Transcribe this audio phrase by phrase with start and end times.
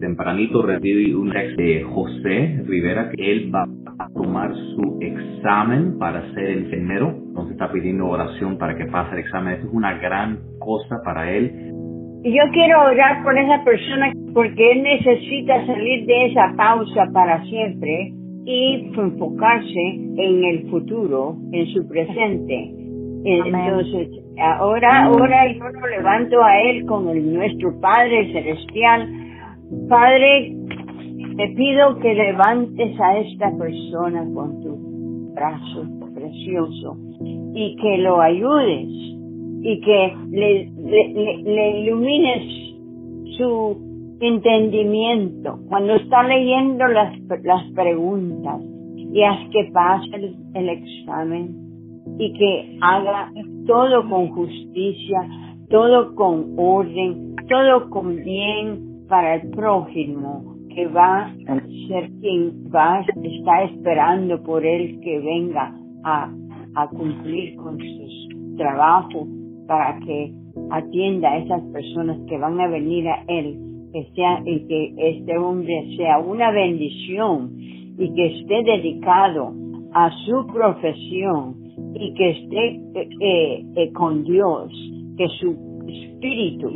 [0.00, 3.64] tempranito recibí un ex de José Rivera que él va
[3.98, 7.10] a tomar su examen para ser enfermero.
[7.10, 9.54] Entonces está pidiendo oración para que pase el examen.
[9.54, 11.70] Esto es una gran cosa para él.
[12.24, 17.42] Y yo quiero orar por esa persona porque él necesita salir de esa pausa para
[17.44, 18.12] siempre
[18.44, 19.80] y enfocarse
[20.16, 22.74] en el futuro, en su presente.
[23.24, 24.08] Entonces,
[24.38, 29.08] ahora, ahora yo lo levanto a él con el nuestro Padre Celestial.
[29.90, 30.54] Padre,
[31.36, 36.96] te pido que levantes a esta persona con tu brazo precioso
[37.52, 47.64] y que lo ayudes y que le, ilumines su entendimiento, cuando está leyendo las, las
[47.72, 48.62] preguntas
[48.94, 53.32] y haz que pase el, examen y que haga
[53.66, 55.28] todo con justicia,
[55.68, 63.04] todo con orden, todo con bien para el prójimo que va a ser quien va,
[63.22, 66.32] está esperando por él que venga a,
[66.76, 69.26] a cumplir con su trabajo
[69.66, 70.32] para que
[70.70, 73.58] atienda a esas personas que van a venir a él
[73.92, 79.52] que sea y que este hombre sea una bendición y que esté dedicado
[79.92, 81.56] a su profesión
[81.94, 84.70] y que esté eh, eh, con Dios,
[85.16, 85.56] que su
[85.88, 86.70] espíritu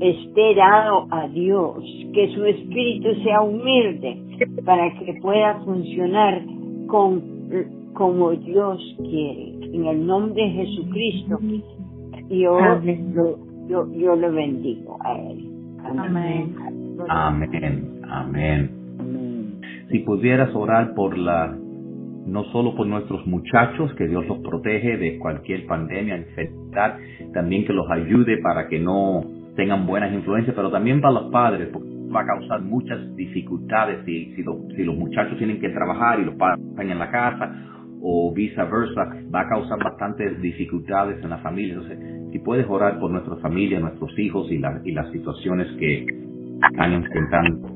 [0.00, 1.82] esté dado a Dios,
[2.14, 4.16] que su espíritu sea humilde
[4.64, 6.42] para que pueda funcionar
[6.86, 7.38] con
[7.94, 9.54] como Dios quiere.
[9.74, 11.38] En el nombre de Jesucristo,
[12.30, 15.50] yo, yo, yo, yo lo bendigo a él.
[15.84, 16.54] Amén.
[17.08, 18.00] Amén.
[18.08, 18.70] Amén.
[19.90, 21.56] Si pudieras orar por la,
[22.26, 26.98] no solo por nuestros muchachos, que Dios los protege de cualquier pandemia, enfermedad,
[27.32, 31.68] también que los ayude para que no tengan buenas influencias, pero también para los padres,
[31.72, 36.64] porque va a causar muchas dificultades si, los muchachos tienen que trabajar y los padres
[36.64, 37.52] están en la casa
[38.00, 41.74] o viceversa, va a causar bastantes dificultades en la familia.
[41.74, 41.98] Entonces,
[42.30, 46.06] si puedes orar por nuestra familia, nuestros hijos y, la, y las situaciones que
[46.70, 47.68] están enfrentando.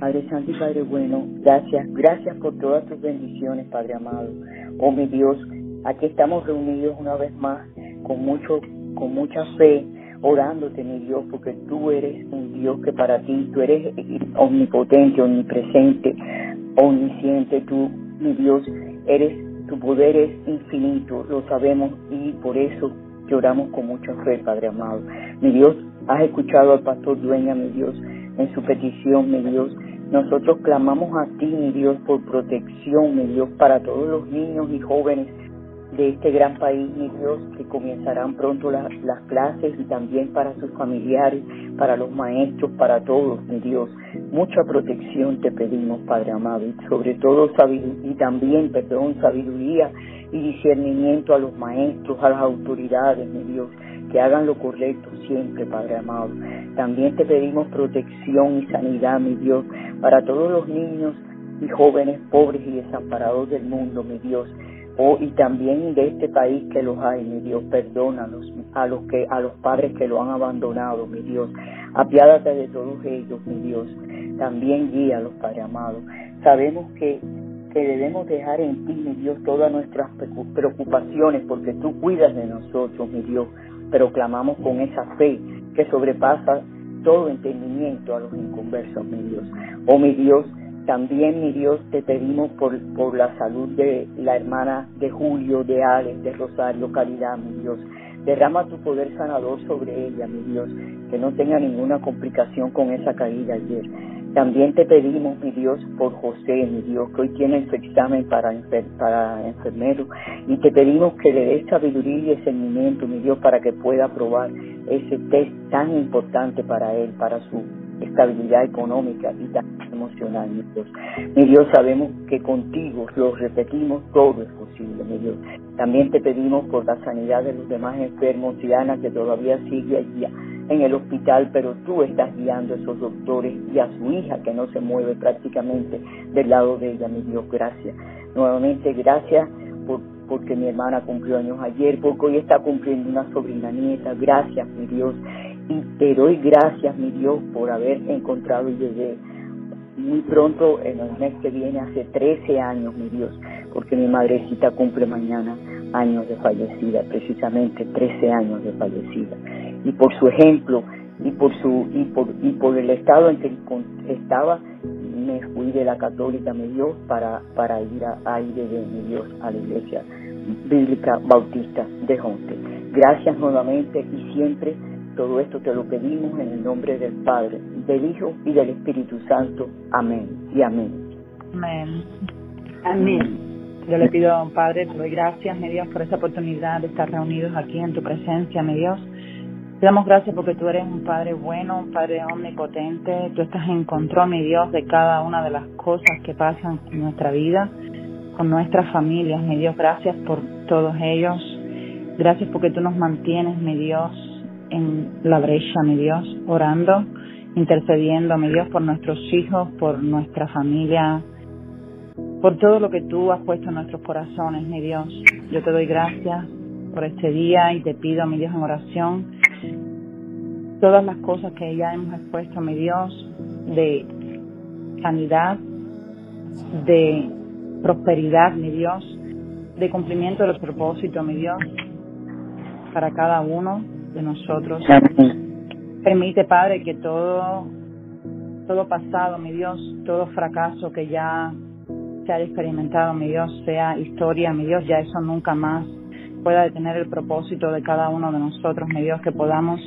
[0.00, 4.30] Padre Santo Padre Bueno, gracias, gracias por todas tus bendiciones, Padre amado.
[4.78, 5.36] Oh mi Dios,
[5.84, 7.60] aquí estamos reunidos una vez más
[8.04, 8.62] con mucho,
[8.94, 9.84] con mucha fe,
[10.24, 13.94] orándote, mi Dios, porque tú eres un Dios que para ti, tú eres
[14.36, 16.16] omnipotente, omnipresente,
[16.76, 18.62] omnisciente, tú, mi Dios,
[19.06, 22.90] eres, tu poder es infinito, lo sabemos y por eso
[23.28, 25.00] Lloramos con mucha fe, Padre amado.
[25.40, 25.76] Mi Dios,
[26.08, 27.96] has escuchado al pastor Dueña, mi Dios,
[28.36, 29.74] en su petición, mi Dios.
[30.10, 34.78] Nosotros clamamos a ti, mi Dios, por protección, mi Dios, para todos los niños y
[34.80, 35.26] jóvenes
[35.96, 38.88] de este gran país, mi Dios, que comenzarán pronto las
[39.28, 41.42] clases y también para sus familiares,
[41.78, 43.88] para los maestros, para todos, mi Dios.
[44.32, 47.50] Mucha protección te pedimos, Padre amado, sobre todo
[48.02, 49.90] y también, perdón, sabiduría
[50.32, 53.68] y discernimiento a los maestros, a las autoridades, mi Dios,
[54.10, 56.30] que hagan lo correcto siempre, Padre amado.
[56.74, 59.64] También te pedimos protección y sanidad, mi Dios,
[60.00, 61.14] para todos los niños
[61.60, 64.48] y jóvenes pobres y desamparados del mundo, mi Dios.
[64.96, 69.26] Oh, y también de este país que los hay, mi Dios, perdónalos a los que
[69.28, 71.50] a los padres que lo han abandonado, mi Dios.
[71.94, 73.88] Apiádate de todos ellos, mi Dios.
[74.38, 76.00] También guíalos, Padre amado.
[76.42, 77.20] Sabemos que
[77.74, 80.08] que debemos dejar en ti, mi Dios, todas nuestras
[80.54, 83.48] preocupaciones, porque tú cuidas de nosotros, mi Dios,
[83.90, 85.40] pero clamamos con esa fe
[85.74, 86.62] que sobrepasa
[87.02, 89.42] todo entendimiento a los inconversos, mi Dios.
[89.86, 90.46] Oh, mi Dios,
[90.86, 95.82] también, mi Dios, te pedimos por, por la salud de la hermana de Julio, de
[95.82, 97.78] Alex, de Rosario, Caridad, mi Dios.
[98.26, 100.68] Derrama tu poder sanador sobre ella, mi Dios,
[101.10, 103.84] que no tenga ninguna complicación con esa caída ayer.
[104.34, 108.52] También te pedimos, mi Dios, por José, mi Dios, que hoy tiene su examen para,
[108.98, 110.06] para enfermero,
[110.48, 114.50] y te pedimos que le des sabiduría y discernimiento, mi Dios, para que pueda aprobar
[114.90, 117.62] ese test tan importante para él, para su
[118.00, 120.86] estabilidad económica y también emocional, mi Dios.
[121.36, 125.36] Mi Dios, sabemos que contigo, lo repetimos, todo es posible, mi Dios.
[125.76, 130.26] También te pedimos por la sanidad de los demás enfermos, Diana, que todavía sigue allí
[130.68, 134.52] en el hospital, pero tú estás guiando a esos doctores y a su hija que
[134.52, 136.00] no se mueve prácticamente
[136.32, 137.94] del lado de ella, mi Dios, gracias.
[138.34, 139.48] Nuevamente, gracias
[139.86, 144.66] por, porque mi hermana cumplió años ayer, porque hoy está cumpliendo una sobrina nieta, gracias,
[144.68, 145.14] mi Dios.
[145.68, 149.16] Y te doy gracias, mi Dios, por haber encontrado y llegué
[149.96, 153.30] muy pronto, en el mes que viene, hace 13 años, mi Dios,
[153.72, 155.56] porque mi madrecita cumple mañana
[155.92, 159.36] años de fallecida, precisamente 13 años de fallecida
[159.84, 160.82] y por su ejemplo
[161.22, 163.52] y por su y por y por el estado en que
[164.08, 168.84] estaba me fui de la católica me dio para para ir a, a ir de
[168.86, 170.02] mi Dios a la iglesia
[170.68, 172.54] bíblica bautista de Jonte.
[172.92, 174.74] Gracias nuevamente y siempre
[175.16, 179.18] todo esto te lo pedimos en el nombre del Padre, del Hijo y del Espíritu
[179.28, 179.68] Santo.
[179.92, 180.92] Amén y amén.
[181.54, 182.04] Amén.
[182.84, 183.38] Amén.
[183.88, 187.54] Yo le pido, Padre, te doy gracias, mi Dios, por esta oportunidad de estar reunidos
[187.54, 188.98] aquí en tu presencia, mi Dios.
[189.78, 193.32] Te damos gracias porque tú eres un Padre bueno, un Padre omnipotente.
[193.34, 197.00] Tú estás en control, mi Dios, de cada una de las cosas que pasan en
[197.00, 197.68] nuestra vida,
[198.36, 199.76] con nuestras familias, mi Dios.
[199.76, 201.42] Gracias por todos ellos.
[202.16, 204.10] Gracias porque tú nos mantienes, mi Dios,
[204.74, 207.04] en la brecha, mi Dios, orando,
[207.54, 211.22] intercediendo, mi Dios, por nuestros hijos, por nuestra familia,
[212.42, 215.08] por todo lo que tú has puesto en nuestros corazones, mi Dios.
[215.50, 216.46] Yo te doy gracias
[216.92, 219.24] por este día y te pido, mi Dios, en oración,
[220.80, 223.32] todas las cosas que ya hemos expuesto, mi Dios,
[223.74, 224.04] de
[225.02, 225.56] sanidad,
[226.84, 227.30] de
[227.82, 229.18] prosperidad, mi Dios,
[229.78, 231.58] de cumplimiento de los propósitos, mi Dios,
[232.92, 233.82] para cada uno
[234.14, 234.82] de nosotros.
[236.02, 237.66] Permite, Padre, que todo,
[238.66, 241.52] todo pasado, mi Dios, todo fracaso que ya
[242.26, 245.86] se haya experimentado, mi Dios, sea historia, mi Dios, ya eso nunca más
[246.42, 249.80] pueda detener el propósito de cada uno de nosotros, mi Dios, que podamos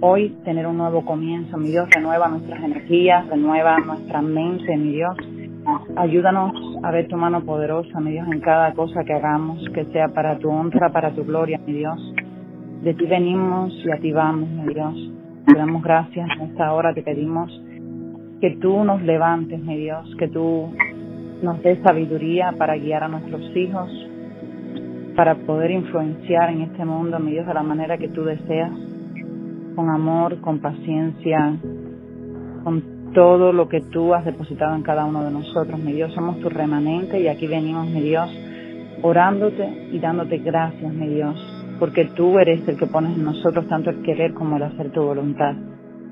[0.00, 5.16] hoy tener un nuevo comienzo, mi Dios, renueva nuestras energías, renueva nuestra mente, mi Dios.
[5.96, 6.52] Ayúdanos
[6.82, 10.38] a ver tu mano poderosa, mi Dios, en cada cosa que hagamos, que sea para
[10.38, 12.14] tu honra, para tu gloria, mi Dios.
[12.82, 14.94] De ti venimos y a ti vamos, mi Dios.
[15.46, 17.50] Te damos gracias en esta hora, te pedimos
[18.40, 20.72] que tú nos levantes, mi Dios, que tú
[21.42, 23.90] nos des sabiduría para guiar a nuestros hijos,
[25.16, 28.70] para poder influenciar en este mundo, mi Dios, de la manera que tú deseas,
[29.74, 31.56] con amor, con paciencia,
[32.62, 36.12] con todo lo que tú has depositado en cada uno de nosotros, mi Dios.
[36.12, 38.30] Somos tu remanente y aquí venimos, mi Dios,
[39.02, 41.47] orándote y dándote gracias, mi Dios
[41.78, 45.02] porque tú eres el que pones en nosotros tanto el querer como el hacer tu
[45.02, 45.54] voluntad.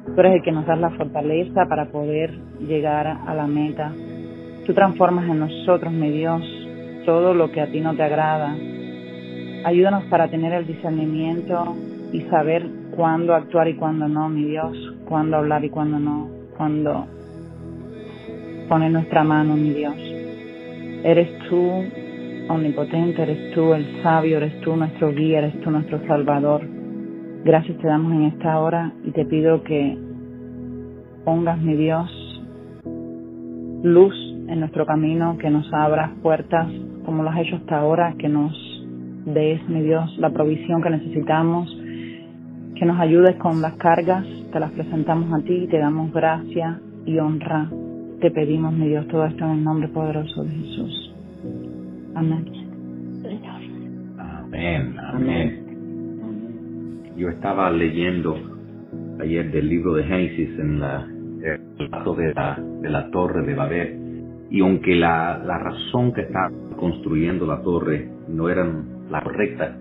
[0.06, 3.92] Tú eres el que nos das la fortaleza para poder llegar a la meta.
[4.64, 6.42] Tú transformas en nosotros, mi Dios,
[7.04, 8.56] todo lo que a ti no te agrada.
[9.64, 11.74] Ayúdanos para tener el discernimiento
[12.12, 14.76] y saber cuándo actuar y cuándo no, mi Dios,
[15.06, 17.06] cuándo hablar y cuándo no, cuándo
[18.68, 19.96] poner nuestra mano, mi Dios.
[21.04, 21.84] Eres tú
[22.48, 26.62] omnipotente, eres tú el sabio, eres tú nuestro guía, eres tú nuestro salvador.
[27.44, 29.96] Gracias te damos en esta hora y te pido que
[31.25, 32.10] pongas, mi Dios,
[33.82, 34.14] luz
[34.48, 36.69] en nuestro camino, que nos abras puertas
[37.04, 38.52] como lo has hecho hasta ahora, que nos
[39.26, 41.69] des, mi Dios, la provisión que necesitamos,
[42.75, 46.81] que nos ayudes con las cargas, te las presentamos a ti y te damos gracia
[47.06, 47.70] y honra.
[48.20, 51.05] Te pedimos, mi Dios, todo esto en el nombre poderoso de Jesús.
[52.16, 52.46] Amén.
[54.18, 55.66] Amén, amén.
[57.14, 58.38] Yo estaba leyendo
[59.20, 63.54] ayer del libro de Génesis en la, el relato de la, de la torre de
[63.54, 68.66] Babel y aunque la, la razón que está construyendo la torre no era
[69.10, 69.76] la correcta,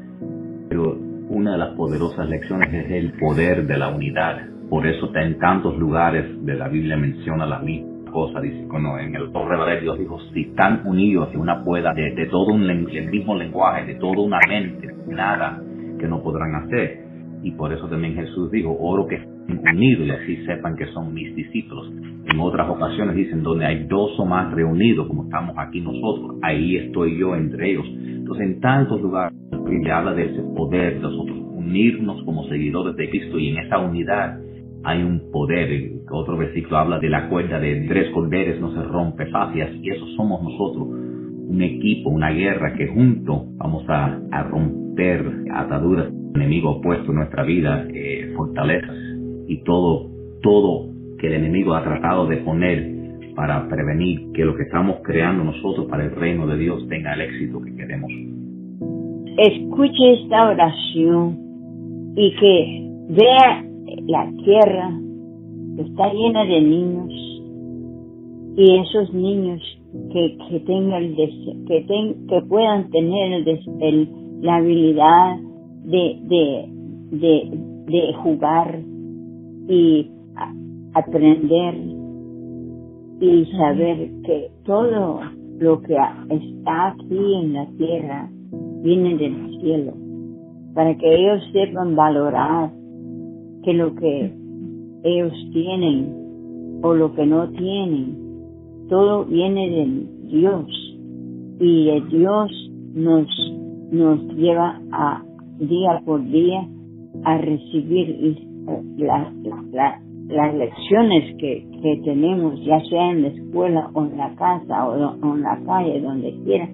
[0.67, 0.91] pero
[1.29, 4.41] una de las poderosas lecciones es el poder de la unidad.
[4.69, 9.13] Por eso en tantos lugares de la Biblia menciona la misma cosa, dice, cuando en
[9.13, 13.11] el Torre de Dios dijo, si están unidos en una pueda de, todo un el
[13.11, 15.61] mismo lenguaje, de toda una mente, nada
[15.99, 17.03] que no podrán hacer.
[17.43, 21.13] Y por eso también Jesús dijo, oro que estén unidos y así sepan que son
[21.13, 21.91] mis discípulos.
[22.31, 26.77] En otras ocasiones dicen, donde hay dos o más reunidos, como estamos aquí nosotros, ahí
[26.77, 27.85] estoy yo entre ellos.
[27.85, 29.37] Entonces, en tantos lugares,
[29.83, 33.77] que habla de ese poder de nosotros, unirnos como seguidores de Cristo y en esa
[33.79, 34.39] unidad
[34.85, 35.91] hay un poder.
[36.11, 40.05] Otro versículo habla de la cuerda de tres corderes no se rompe fácil y eso
[40.15, 40.87] somos nosotros.
[40.87, 47.85] Un equipo, una guerra que juntos vamos a, romper ataduras, enemigo opuesto en nuestra vida,
[47.93, 48.95] eh, fortalezas
[49.47, 50.09] y todo,
[50.41, 50.89] todo
[51.19, 52.95] que el enemigo ha tratado de poner
[53.35, 57.21] para prevenir que lo que estamos creando nosotros para el reino de Dios tenga el
[57.21, 58.11] éxito que queremos.
[59.37, 61.37] Escuche esta oración
[62.15, 63.64] y que vea
[64.07, 64.99] la tierra
[65.77, 67.11] está llena de niños
[68.57, 69.61] y esos niños
[70.11, 73.47] que, que tengan el que, que puedan tener
[73.81, 74.09] el,
[74.41, 75.37] la habilidad
[75.83, 76.19] de,
[77.11, 77.49] de,
[77.87, 78.79] de jugar
[79.67, 80.09] y
[80.93, 81.75] aprender
[83.19, 85.21] y saber que todo
[85.59, 85.95] lo que
[86.29, 88.29] está aquí en la tierra
[88.81, 89.93] viene del cielo
[90.73, 92.71] para que ellos sepan valorar
[93.65, 94.31] que lo que
[95.03, 98.15] ellos tienen o lo que no tienen,
[98.89, 100.65] todo viene de Dios
[101.59, 102.51] y de Dios
[102.93, 103.27] nos,
[103.91, 105.23] nos lleva a
[105.59, 106.67] día por día
[107.23, 108.37] a recibir
[108.99, 115.33] las lecciones que, que tenemos, ya sea en la escuela o en la casa o
[115.35, 116.69] en la calle, donde quiera,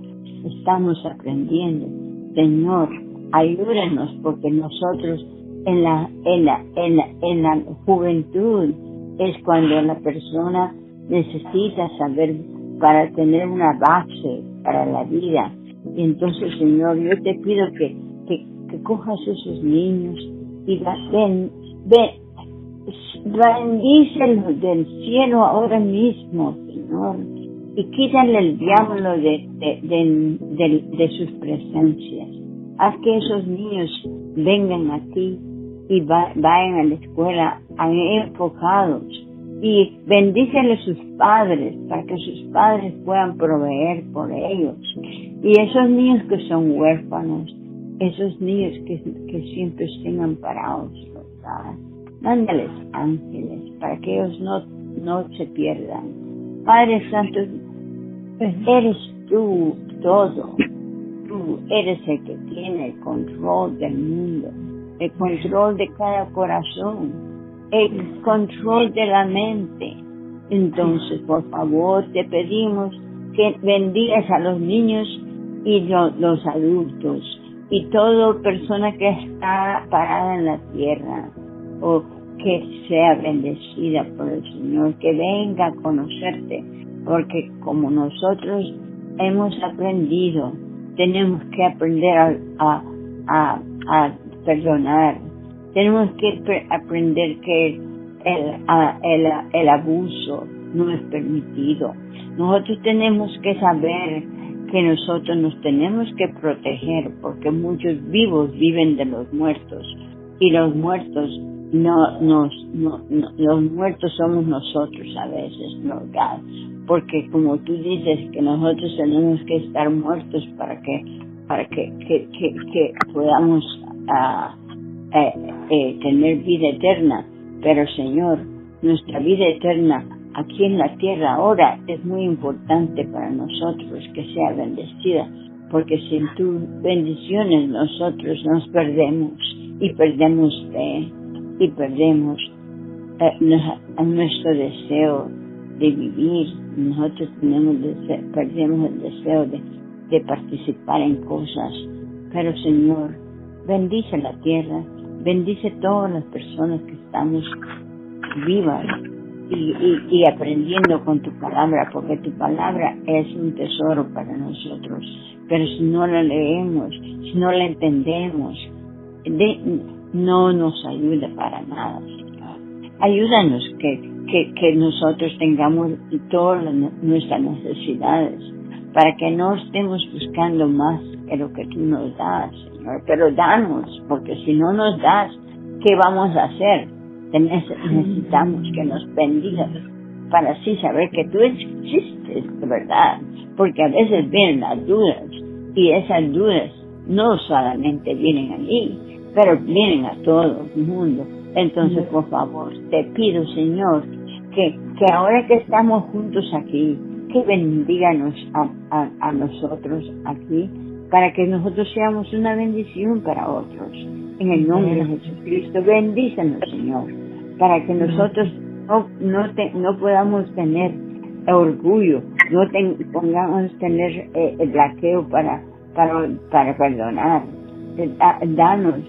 [0.45, 1.87] estamos aprendiendo.
[2.33, 2.89] Señor,
[3.31, 5.25] ayúdanos porque nosotros
[5.65, 8.73] en la, en la, en la, en la juventud
[9.19, 10.73] es cuando la persona
[11.07, 12.35] necesita saber
[12.79, 15.53] para tener una base para la vida.
[15.95, 17.95] Y entonces, Señor, yo te pido que,
[18.27, 18.45] que,
[18.83, 20.17] cojas esos niños
[20.65, 21.51] y ven,
[21.85, 22.11] ven,
[23.25, 27.17] bendícelos del cielo ahora mismo, Señor,
[27.75, 32.29] y quítale el diablo de, de, de, de sus presencias.
[32.77, 35.37] Haz que esos niños vengan a ti
[35.91, 39.03] y vayan a la escuela enfocados
[39.61, 44.77] y bendícele a sus padres para que sus padres puedan proveer por ellos.
[45.43, 47.53] Y esos niños que son huérfanos,
[47.99, 51.73] esos niños que, que siempre estén amparados, ¿verdad?
[52.21, 54.65] Mándales ángeles para que ellos no,
[55.03, 56.05] no se pierdan.
[56.63, 57.39] Padre Santo,
[58.39, 60.55] eres tú todo.
[61.27, 64.70] Tú eres el que tiene el control del mundo
[65.01, 67.11] el control de cada corazón,
[67.71, 69.95] el control de la mente.
[70.51, 72.95] Entonces, por favor, te pedimos
[73.35, 75.07] que bendigas a los niños
[75.65, 77.41] y los adultos
[77.71, 81.29] y toda persona que está parada en la tierra
[81.81, 82.03] o
[82.37, 86.63] que sea bendecida por el Señor, que venga a conocerte,
[87.05, 88.71] porque como nosotros
[89.17, 90.51] hemos aprendido,
[90.95, 92.83] tenemos que aprender a,
[94.45, 95.19] perdonar.
[95.73, 97.67] Tenemos que aprender que
[98.25, 98.61] el,
[99.03, 101.93] el, el abuso no es permitido.
[102.37, 104.23] Nosotros tenemos que saber
[104.71, 109.85] que nosotros nos tenemos que proteger porque muchos vivos viven de los muertos
[110.39, 111.29] y los muertos
[111.73, 113.01] no nos no,
[113.37, 116.01] los muertos somos nosotros a veces no
[116.87, 122.27] porque como tú dices que nosotros tenemos que estar muertos para que para que que,
[122.31, 123.63] que, que podamos
[124.07, 124.55] a,
[126.01, 127.25] tener vida eterna.
[127.61, 128.39] Pero Señor,
[128.81, 134.53] nuestra vida eterna aquí en la tierra ahora es muy importante para nosotros que sea
[134.53, 135.27] bendecida,
[135.69, 139.31] porque sin tus bendiciones nosotros nos perdemos
[139.79, 141.11] y perdemos fe
[141.59, 142.39] y perdemos
[143.19, 145.27] eh, nuestro deseo
[145.79, 146.47] de vivir.
[146.77, 147.75] Nosotros tenemos
[148.33, 149.61] perdemos el deseo de,
[150.09, 151.73] de participar en cosas.
[152.31, 153.20] Pero Señor,
[153.67, 154.83] Bendice la tierra,
[155.23, 157.43] bendice todas las personas que estamos
[158.45, 158.85] vivas
[159.51, 165.05] y, aprendiendo con tu palabra, porque tu palabra es un tesoro para nosotros.
[165.47, 168.57] Pero si no la leemos, si no la entendemos,
[170.13, 172.01] no nos ayuda para nada.
[172.99, 175.91] Ayúdanos que, que, que nosotros tengamos
[176.29, 178.39] todas nuestras necesidades,
[178.93, 182.51] para que no estemos buscando más que lo que tú nos das,
[183.05, 185.31] pero danos, porque si no nos das,
[185.85, 186.87] ¿qué vamos a hacer?
[187.31, 189.69] Necesitamos que nos bendigas
[190.29, 193.19] para así saber que tú existes de verdad,
[193.55, 195.23] porque a veces vienen las dudas
[195.75, 196.71] y esas dudas
[197.07, 198.99] no solamente vienen a mí,
[199.33, 201.25] pero vienen a todo el mundo.
[201.55, 204.03] Entonces, por favor, te pido, Señor,
[204.53, 206.97] que, que ahora que estamos juntos aquí,
[207.31, 208.35] que bendiganos
[208.91, 210.69] a, a nosotros aquí
[211.11, 213.91] para que nosotros seamos una bendición para otros.
[214.39, 217.05] En el nombre de Jesucristo, bendícenos, Señor,
[217.59, 218.51] para que nosotros
[218.87, 220.91] no, no, no podamos tener
[221.47, 222.61] orgullo, no
[223.11, 225.61] pongamos tener eh, el blaqueo para,
[225.93, 227.43] para, para perdonar.
[227.97, 228.09] Eh,
[228.55, 229.01] danos,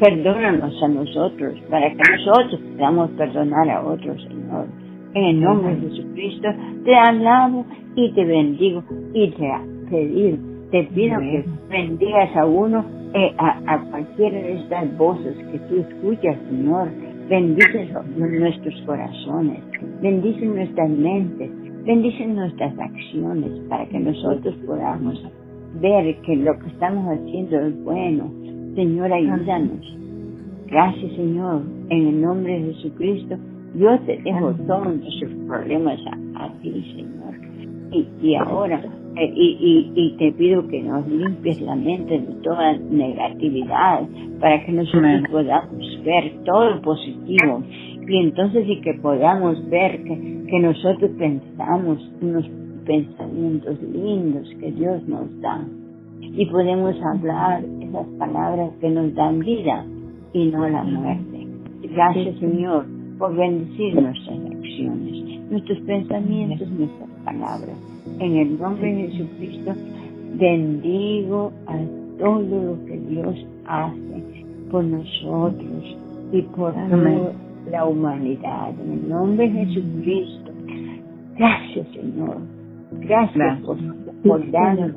[0.00, 4.66] perdónanos a nosotros, para que nosotros podamos perdonar a otros, Señor.
[5.14, 6.48] En el nombre de Jesucristo,
[6.84, 7.64] te alabo
[7.96, 8.84] y te bendigo
[9.14, 9.50] y te
[9.90, 12.84] pedir te pido que bendigas a uno,
[13.14, 16.88] eh, a, cualquiera de estas voces que tú escuchas, Señor.
[17.28, 19.60] Bendice nuestros corazones,
[20.00, 21.50] bendice nuestras mentes,
[21.84, 25.22] bendice nuestras acciones para que nosotros podamos
[25.80, 28.32] ver que lo que estamos haciendo es bueno.
[28.74, 29.98] Señor, ayúdanos.
[30.68, 31.62] Gracias, Señor.
[31.90, 33.36] En el nombre de Jesucristo,
[33.74, 35.98] yo te dejo todos nuestros problemas
[36.34, 37.34] a, ti, Señor.
[37.90, 38.82] Y, y ahora
[39.16, 44.02] eh, y, y, te pido que nos limpies la mente de toda negatividad
[44.38, 47.62] para que nosotros podamos ver todo lo positivo.
[48.06, 52.48] Y entonces y que podamos ver que, que nosotros pensamos unos
[52.86, 55.66] pensamientos lindos que Dios nos da.
[56.20, 59.84] Y podemos hablar esas palabras que nos dan vida
[60.32, 61.46] y no la muerte.
[61.82, 67.76] Gracias Señor por bendecir nuestras acciones, nuestros pensamientos, nuestras palabras.
[68.20, 69.74] En el nombre de Jesucristo
[70.34, 71.78] bendigo a
[72.18, 75.96] todo lo que Dios hace por nosotros
[76.32, 77.32] y por toda
[77.70, 78.72] la humanidad.
[78.80, 80.52] En el nombre de Jesucristo.
[81.36, 82.38] Gracias Señor.
[83.00, 83.76] Gracias, por,
[84.22, 84.92] por darnos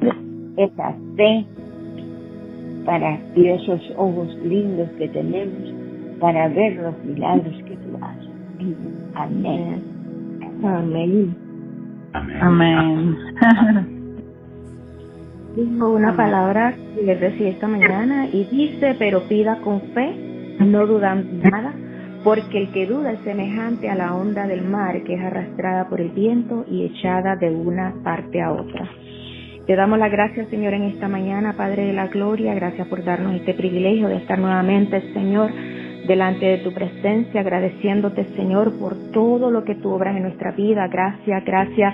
[0.57, 1.45] esa fe
[2.85, 5.73] para y esos ojos lindos que tenemos
[6.19, 7.53] para ver los milagros
[9.15, 9.83] Amén.
[10.63, 11.35] Amén.
[12.41, 13.17] Amén.
[15.55, 20.87] Dijo una palabra que le recibí esta mañana y dice, pero pida con fe, no
[20.87, 21.73] dudando nada,
[22.23, 25.99] porque el que duda es semejante a la onda del mar que es arrastrada por
[25.99, 28.87] el viento y echada de una parte a otra.
[29.67, 32.53] Te damos las gracias, Señor, en esta mañana, Padre de la Gloria.
[32.53, 35.51] Gracias por darnos este privilegio de estar nuevamente, Señor,
[36.07, 40.87] delante de tu presencia, agradeciéndote, Señor, por todo lo que tú obras en nuestra vida.
[40.87, 41.93] Gracias, gracias.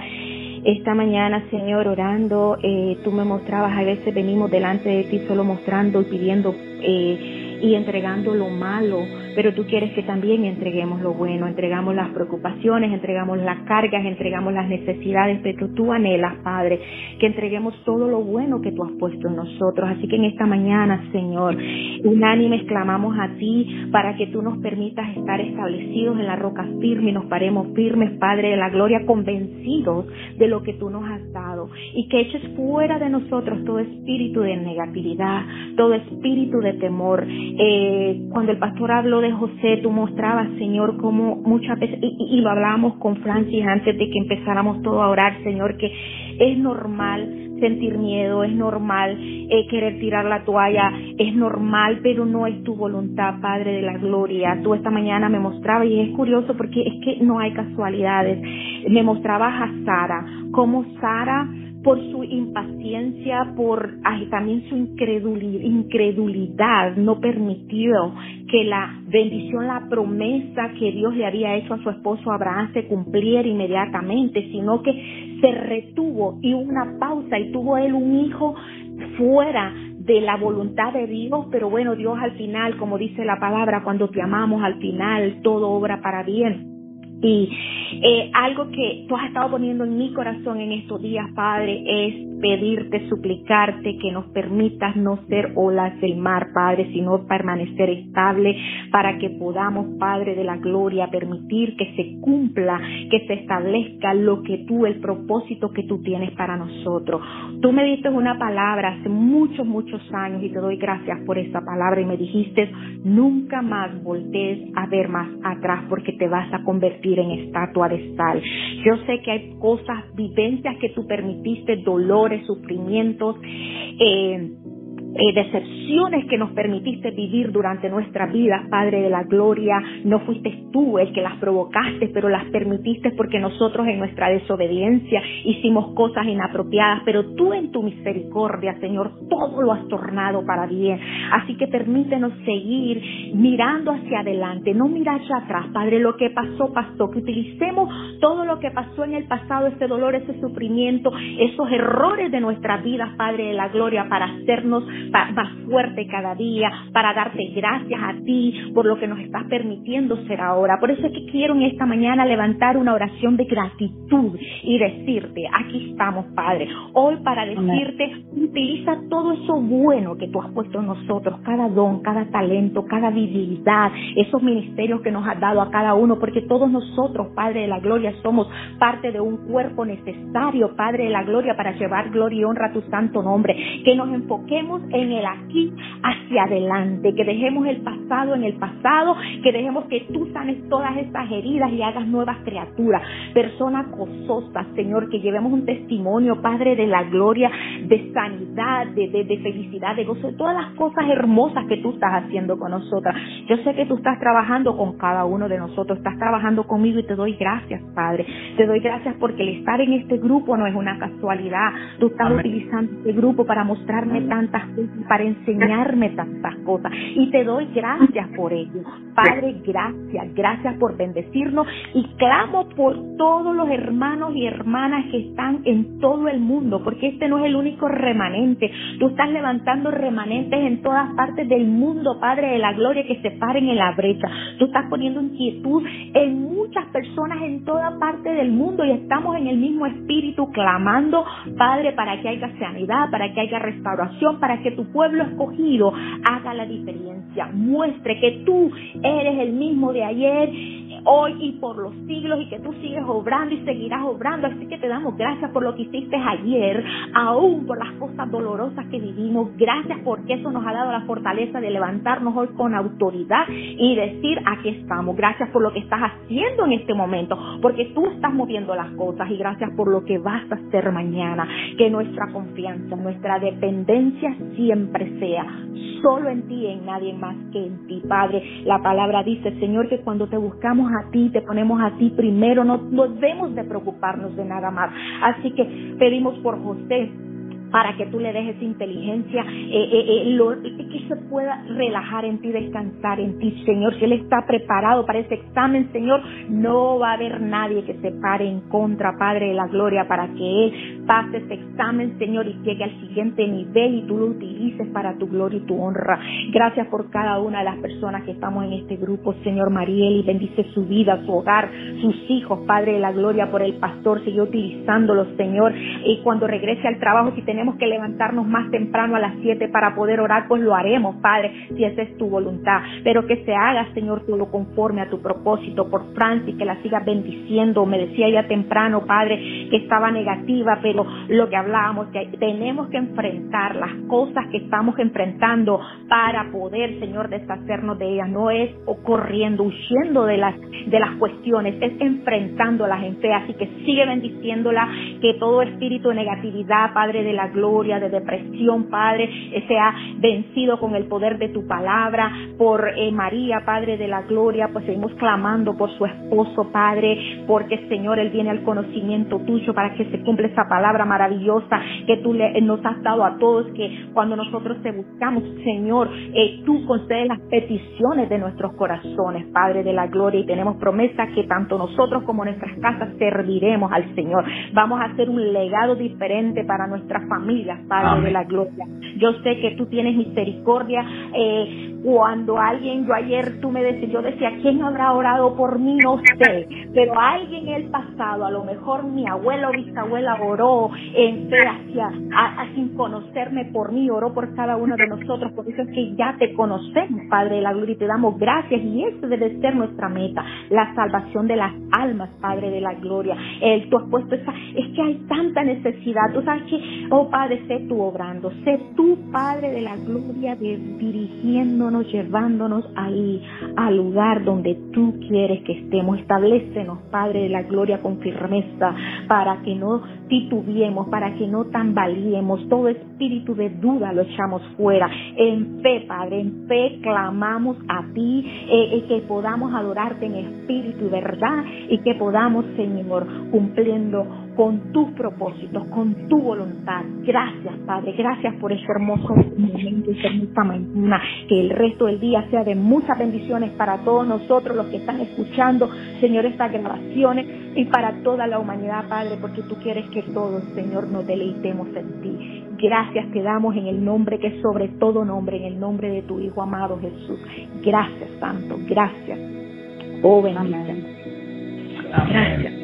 [0.63, 5.43] Esta mañana, Señor, orando, eh, tú me mostrabas, a veces venimos delante de ti solo
[5.43, 8.99] mostrando y pidiendo eh, y entregando lo malo
[9.37, 14.51] pero tú quieres que también entreguemos lo bueno, entregamos las preocupaciones, entregamos las cargas, entregamos
[14.51, 16.79] las necesidades, pero tú anhelas, Padre,
[17.19, 19.91] que entreguemos todo lo bueno que tú has puesto en nosotros.
[19.91, 21.55] Así que en esta mañana, Señor,
[22.03, 27.11] unánimes clamamos a ti para que tú nos permitas estar establecidos en la roca firme
[27.11, 30.07] y nos paremos firmes, Padre de la gloria, convencidos
[30.39, 34.39] de lo que tú nos has dado y que eches fuera de nosotros todo espíritu
[34.41, 37.23] de negatividad, todo espíritu de temor.
[37.27, 42.49] Eh, cuando el pastor habló de José, tú mostrabas, Señor, como muchas veces, y, lo
[42.49, 45.91] hablábamos con Francis antes de que empezáramos todo a orar, Señor, que
[46.39, 52.45] es normal sentir miedo, es normal eh, querer tirar la toalla, es normal, pero no
[52.45, 54.59] es tu voluntad, Padre de la Gloria.
[54.63, 58.39] Tú esta mañana me mostrabas, y es curioso porque es que no hay casualidades,
[58.89, 61.47] me mostrabas a Sara, como Sara
[61.83, 63.97] por su impaciencia, por
[64.29, 68.13] también su incredulidad, no permitió
[68.49, 72.87] que la bendición, la promesa que Dios le había hecho a su esposo Abraham se
[72.87, 78.55] cumpliera inmediatamente, sino que se retuvo y una pausa y tuvo él un hijo
[79.17, 79.73] fuera
[80.07, 84.09] de la voluntad de Dios, pero bueno, Dios al final, como dice la palabra, cuando
[84.09, 86.75] te amamos al final, todo obra para bien.
[87.21, 87.49] Y
[88.03, 92.36] eh, algo que tú has estado poniendo en mi corazón en estos días, Padre, es
[92.41, 98.55] pedirte, suplicarte que nos permitas no ser olas del mar, Padre, sino permanecer estable
[98.91, 104.43] para que podamos, Padre de la gloria, permitir que se cumpla, que se establezca lo
[104.43, 107.21] que tú, el propósito que tú tienes para nosotros.
[107.61, 111.61] Tú me diste una palabra hace muchos, muchos años y te doy gracias por esa
[111.61, 112.69] palabra y me dijiste,
[113.03, 118.15] nunca más voltees a ver más atrás porque te vas a convertir en estatua de
[118.15, 118.41] sal.
[118.85, 121.77] Yo sé que hay cosas, vivencias que tú permitiste,
[122.27, 124.51] dolores, sufrimientos, eh,
[125.15, 129.81] eh, decepciones que nos permitiste vivir durante nuestra vida, Padre de la Gloria.
[130.03, 135.21] No fuiste tú el que las provocaste, pero las permitiste porque nosotros en nuestra desobediencia
[135.43, 140.99] hicimos cosas inapropiadas, pero tú en tu misericordia, Señor, todo lo has tornado para bien.
[141.31, 143.01] Así que permítenos seguir
[143.33, 147.89] mirando hacia adelante, no mirar hacia atrás, Padre, lo que pasó, pasó, que utilicemos
[148.19, 152.77] todo lo que pasó en el pasado, ese dolor, ese sufrimiento, esos errores de nuestra
[152.77, 158.13] vida, Padre de la Gloria, para hacernos más fuerte cada día, para darte gracias a
[158.23, 160.79] ti por lo que nos estás permitiendo ser ahora.
[160.79, 165.43] Por eso es que quiero en esta mañana levantar una oración de gratitud y decirte,
[165.59, 170.87] aquí estamos, Padre, hoy para decirte, utiliza todo eso bueno que tú has puesto en
[170.87, 175.93] nosotros, cada don, cada talento, cada habilidad, esos ministerios que nos has dado a cada
[175.93, 178.47] uno, porque todos nosotros, Padre de la Gloria, somos
[178.79, 182.73] parte de un cuerpo necesario, Padre de la Gloria, para llevar gloria y honra a
[182.73, 183.55] tu santo nombre.
[183.83, 185.73] Que nos enfoquemos en el aquí
[186.03, 190.95] hacia adelante, que dejemos el pasado en el pasado, que dejemos que tú sanes todas
[190.97, 193.01] estas heridas y hagas nuevas criaturas,
[193.33, 197.51] personas gozosas, Señor, que llevemos un testimonio, Padre de la gloria,
[197.83, 202.23] de sanidad, de, de, felicidad, de gozo, de todas las cosas hermosas que tú estás
[202.23, 203.15] haciendo con nosotras.
[203.47, 207.03] Yo sé que tú estás trabajando con cada uno de nosotros, estás trabajando conmigo y
[207.03, 208.25] te doy gracias, Padre.
[208.55, 211.71] Te doy gracias porque el estar en este grupo no es una casualidad.
[211.99, 214.76] Tú estás utilizando este grupo para mostrarme tantas cosas,
[215.07, 216.91] para enseñarme tantas cosas.
[217.15, 218.81] Y te doy gracias por ello.
[219.15, 225.61] Padre, gracias, gracias por bendecirnos y clamo por todos los hermanos y hermanas que están
[225.65, 228.71] en todo el mundo, porque este no es el único remanente.
[228.99, 233.31] Tú estás levantando remanentes en todas partes del mundo, Padre de la gloria, que se
[233.31, 234.27] paren en la brecha.
[234.59, 239.47] Tú estás poniendo inquietud en muchas personas en toda parte del mundo y estamos en
[239.47, 241.25] el mismo espíritu clamando,
[241.57, 246.53] Padre, para que haya sanidad, para que haya restauración, para que tu pueblo escogido haga
[246.53, 247.49] la diferencia.
[247.53, 248.71] Muestre que tú
[249.03, 250.49] eres el mismo de ayer
[251.07, 254.47] hoy y por los siglos y que tú sigues obrando y seguirás obrando.
[254.47, 258.85] Así que te damos gracias por lo que hiciste ayer, aún por las cosas dolorosas
[258.87, 259.49] que vivimos.
[259.57, 264.37] Gracias porque eso nos ha dado la fortaleza de levantarnos hoy con autoridad y decir,
[264.45, 265.15] aquí estamos.
[265.15, 269.29] Gracias por lo que estás haciendo en este momento, porque tú estás moviendo las cosas
[269.31, 271.47] y gracias por lo que vas a hacer mañana.
[271.77, 275.45] Que nuestra confianza, nuestra dependencia siempre sea
[276.01, 278.61] solo en ti y en nadie más que en ti, Padre.
[278.65, 282.63] La palabra dice, Señor, que cuando te buscamos a ti, te ponemos a ti primero,
[282.63, 284.91] no, no debemos de preocuparnos de nada más.
[285.21, 287.09] Así que pedimos por José,
[287.71, 292.49] para que tú le dejes inteligencia, eh, eh, eh que se pueda relajar en ti,
[292.49, 293.93] descansar en ti, Señor.
[293.95, 298.11] Si Él está preparado para ese examen, Señor, no va a haber nadie que se
[298.13, 302.53] pare en contra, Padre de la Gloria, para que Él pase ese examen, Señor, y
[302.63, 306.19] llegue al siguiente nivel y tú lo utilices para tu gloria y tu honra.
[306.51, 310.23] Gracias por cada una de las personas que estamos en este grupo, Señor Mariel, y
[310.23, 314.41] bendice su vida, su hogar, sus hijos, Padre de la Gloria, por el pastor, sigue
[314.41, 315.73] utilizándolos, Señor.
[316.05, 319.95] Y cuando regrese al trabajo, si tenemos que levantarnos más temprano a las 7 para
[319.95, 322.81] poder orar, pues lo haremos, Padre, si esa es tu voluntad.
[323.03, 327.05] Pero que se haga, Señor, todo conforme a tu propósito por Francis, que la sigas
[327.05, 327.85] bendiciendo.
[327.85, 330.96] Me decía ya temprano, Padre, que estaba negativa, pero
[331.27, 337.29] lo que hablábamos, que tenemos que enfrentar las cosas que estamos enfrentando para poder, Señor,
[337.29, 338.29] deshacernos de ellas.
[338.29, 338.71] No es
[339.03, 343.33] corriendo, huyendo de las, de las cuestiones, es enfrentándolas en fe.
[343.33, 344.87] Así que sigue bendiciéndola,
[345.21, 349.29] que todo espíritu de negatividad, Padre de la gloria, de depresión, Padre,
[349.67, 352.31] sea vencido con el poder de tu palabra.
[352.57, 357.87] Por eh, María, Padre de la gloria, pues seguimos clamando por su esposo, Padre, porque
[357.87, 362.33] Señor, Él viene al conocimiento tuyo para que se cumpla esa palabra maravillosa que tú
[362.33, 367.27] le, nos has dado a todos, que cuando nosotros te buscamos, Señor, eh, tú concedes
[367.27, 372.23] las peticiones de nuestros corazones, Padre de la gloria, y tenemos promesa que tanto nosotros
[372.23, 374.45] como nuestras casas serviremos al Señor.
[374.73, 378.85] Vamos a hacer un legado diferente para nuestra familia familias, Padre de la gloria.
[379.17, 381.03] Yo sé que tú tienes misericordia.
[381.33, 385.97] Eh, cuando alguien, yo ayer tú me decías, yo decía, ¿quién habrá orado por mí?
[386.03, 390.71] No sé, pero alguien en el pasado, a lo mejor mi abuela o bisabuela oró
[391.15, 392.11] en fe hacia,
[392.75, 396.35] sin conocerme por mí, oró por cada uno de nosotros, por eso es que ya
[396.37, 400.09] te conocemos, Padre de la gloria, y te damos gracias, y eso debe ser nuestra
[400.09, 403.35] meta, la salvación de las almas, Padre de la gloria.
[403.61, 407.61] El, tú has puesto esa, es que hay tanta necesidad, tú sabes que, oh Padre,
[407.67, 413.41] sé tú obrando, sé tú, Padre de la gloria, de, dirigiéndonos, llevándonos ahí
[413.75, 416.19] al lugar donde tú quieres que estemos.
[416.19, 418.95] Establecenos, Padre de la gloria, con firmeza,
[419.27, 422.67] para que no titubiemos, para que no tambaleemos.
[422.69, 425.09] Todo espíritu de duda lo echamos fuera.
[425.35, 431.05] En fe, Padre, en fe clamamos a ti, eh, y que podamos adorarte en espíritu
[431.05, 437.03] y verdad, y que podamos, Señor, cumpliendo con tus propósitos, con tu voluntad.
[437.23, 441.21] Gracias, Padre, gracias por este hermoso momento y hermosa mañana.
[441.47, 445.21] Que el resto del día sea de muchas bendiciones para todos nosotros, los que están
[445.21, 445.87] escuchando,
[446.19, 451.07] Señor, estas grabaciones y para toda la humanidad, Padre, porque tú quieres que todos, Señor,
[451.07, 452.63] nos deleitemos en ti.
[452.81, 456.23] Gracias te damos en el nombre que es sobre todo nombre, en el nombre de
[456.23, 457.39] tu Hijo amado Jesús.
[457.85, 459.39] Gracias, Santo, gracias.
[460.23, 461.05] Oh, bendición.
[462.09, 462.76] Gracias.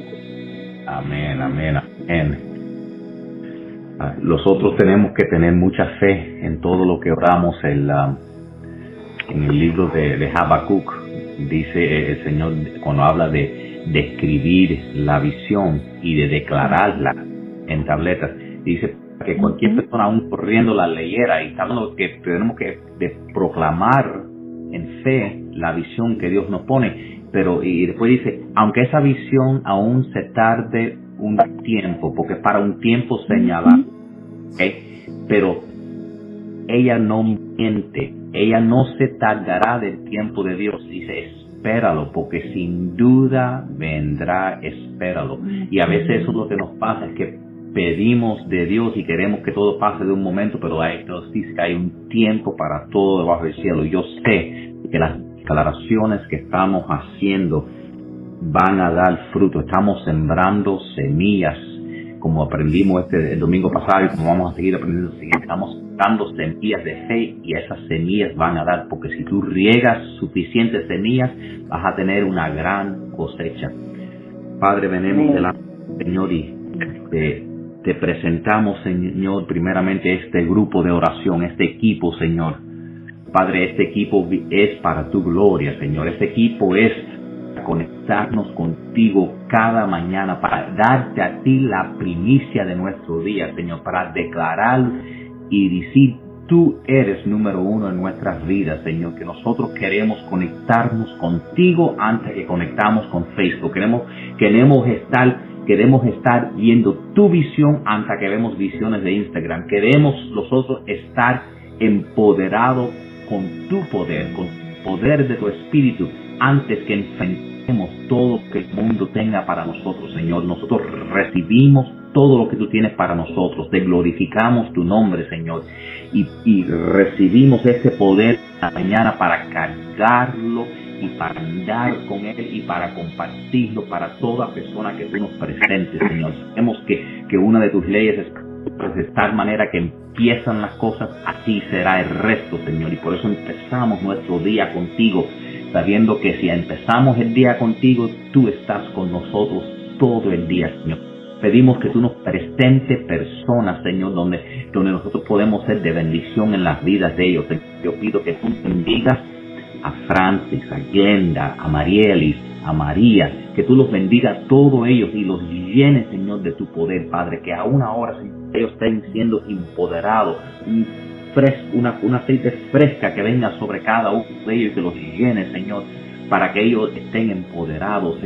[0.86, 2.38] Amén, amén, amén.
[4.00, 8.18] Ah, nosotros tenemos que tener mucha fe en todo lo que oramos en, la,
[9.30, 10.92] en el libro de, de Habacuc.
[11.50, 17.16] Dice el Señor cuando habla de, describir la visión y de declararla
[17.68, 18.32] en tabletas.
[18.64, 22.80] Dice que cualquier persona aún corriendo la leyera y estamos que tenemos que
[23.34, 24.24] proclamar
[24.72, 29.64] en fe la visión que Dios nos pone pero y después dice, aunque esa visión
[29.66, 33.84] aún se tarde un tiempo, porque para un tiempo señalado,
[35.28, 35.62] pero
[36.68, 42.96] ella no miente, ella no se tardará del tiempo de Dios, dice, espéralo, porque sin
[42.96, 45.40] duda vendrá, espéralo.
[45.72, 47.40] Y a veces eso es lo que nos pasa, es que
[47.74, 51.56] pedimos de Dios y queremos que todo pase de un momento, pero hay, Dios dice
[51.56, 53.84] que hay un tiempo para todo debajo del cielo.
[53.86, 57.68] Yo sé que las declaraciones que estamos haciendo
[58.42, 59.60] van a dar fruto.
[59.60, 61.58] Estamos sembrando semillas,
[62.20, 66.84] como aprendimos este el domingo pasado y como vamos a seguir aprendiendo Estamos dando semillas
[66.84, 71.32] de fe y esas semillas van a dar, porque si tú riegas suficientes semillas,
[71.68, 73.70] vas a tener una gran cosecha.
[74.60, 75.62] Padre, venemos delante,
[75.98, 76.56] Señor, y
[77.12, 77.46] te,
[77.84, 82.73] te presentamos, Señor, primeramente este grupo de oración, este equipo, Señor.
[83.34, 86.08] Padre, este equipo es para tu gloria, Señor.
[86.08, 86.92] Este equipo es
[87.66, 94.12] conectarnos contigo cada mañana para darte a ti la primicia de nuestro día, Señor, para
[94.12, 94.84] declarar
[95.50, 96.18] y decir,
[96.48, 102.46] tú eres número uno en nuestras vidas, Señor, que nosotros queremos conectarnos contigo antes que
[102.46, 103.74] conectamos con Facebook.
[103.74, 104.04] Queremos,
[104.38, 109.66] queremos estar, queremos estar viendo tu visión antes que vemos visiones de Instagram.
[109.66, 111.42] Queremos nosotros estar
[111.80, 112.92] empoderados
[113.34, 116.08] con tu poder, con el poder de tu espíritu
[116.40, 120.44] antes que enfrentemos todo lo que el mundo tenga para nosotros, Señor.
[120.44, 123.72] Nosotros recibimos todo lo que tú tienes para nosotros.
[123.72, 125.64] Te glorificamos tu nombre, Señor.
[126.14, 128.38] Y, recibimos ese poder
[128.72, 130.68] mañana para cargarlo
[131.02, 136.00] y para andar con Él y para compartirlo para toda persona que tú nos presentes,
[136.08, 136.34] Señor.
[136.50, 140.74] Sabemos que, que una de tus leyes es pues, de tal manera que empiezan las
[140.76, 142.94] cosas, así será el resto, Señor.
[142.94, 145.26] Y por eso empezamos nuestro día contigo,
[145.72, 149.64] sabiendo que si empezamos el día contigo, tú estás con nosotros
[150.00, 151.00] todo el día, Señor.
[151.42, 156.64] Pedimos que tú nos presentes personas, Señor, donde, donde nosotros podemos ser de bendición en
[156.64, 157.46] las vidas de ellos.
[157.84, 159.20] Yo pido que tú bendigas
[159.84, 165.26] a Francis, a Glenda, a Marielis, a María, que tú los bendigas todos ellos y
[165.26, 168.16] los llenes, Señor, de tu poder, Padre, que aún ahora
[168.54, 170.38] ellos estén siendo empoderados,
[171.74, 175.52] una, una aceite fresca que venga sobre cada uno de ellos y que los llene,
[175.52, 175.84] Señor,
[176.30, 178.18] para que ellos estén empoderados,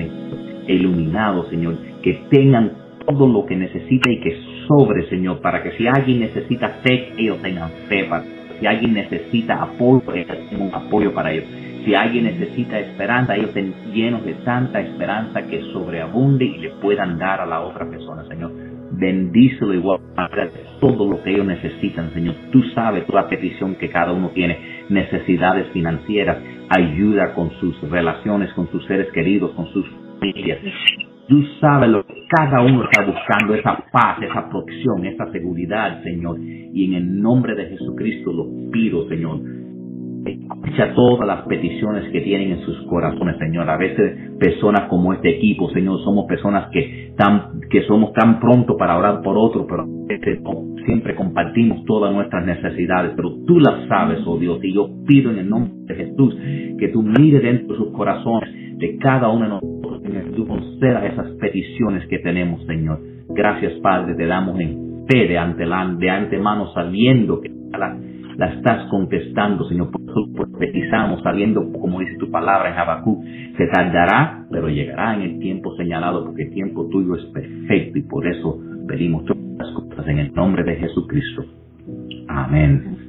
[0.68, 2.72] iluminados, Señor, que tengan
[3.06, 4.38] todo lo que necesita y que
[4.68, 8.04] sobre, Señor, para que si alguien necesita fe, ellos tengan fe.
[8.04, 8.24] Para,
[8.60, 11.46] si alguien necesita apoyo, ellos tengan un apoyo para ellos.
[11.86, 17.18] Si alguien necesita esperanza, ellos estén llenos de tanta esperanza que sobreabunde y le puedan
[17.18, 18.67] dar a la otra persona, Señor.
[19.00, 22.36] Bendícelo igual para todo lo que ellos necesitan, Señor.
[22.52, 24.58] Tú sabes toda petición que cada uno tiene,
[24.90, 26.38] necesidades financieras,
[26.70, 29.86] ayuda con sus relaciones, con sus seres queridos, con sus
[30.20, 30.60] familias.
[31.28, 36.40] Tú sabes lo que cada uno está buscando, esa paz, esa protección, esa seguridad, Señor.
[36.40, 39.40] Y en el nombre de Jesucristo lo pido, Señor.
[40.32, 43.70] Escucha todas las peticiones que tienen en sus corazones, Señor.
[43.70, 48.76] A veces personas como este equipo, Señor, somos personas que, tan, que somos tan pronto
[48.78, 49.86] para orar por otro, pero
[50.86, 54.60] siempre compartimos todas nuestras necesidades, pero tú las sabes, oh Dios.
[54.64, 56.36] Y yo pido en el nombre de Jesús
[56.78, 61.12] que tú mires dentro de sus corazones de cada uno de nosotros, que tú concedas
[61.12, 63.00] esas peticiones que tenemos, Señor.
[63.30, 65.40] Gracias, Padre, te damos en fe de,
[66.00, 67.50] de antemano, sabiendo que
[68.38, 69.92] la estás contestando, Señor.
[69.92, 73.24] Por eso profetizamos, sabiendo, como dice tu palabra en Habacuc,
[73.58, 78.04] se tardará, pero llegará en el tiempo señalado, porque el tiempo tuyo es perfecto y
[78.04, 81.44] por eso pedimos todas las cosas en el nombre de Jesucristo.
[82.28, 83.07] Amén.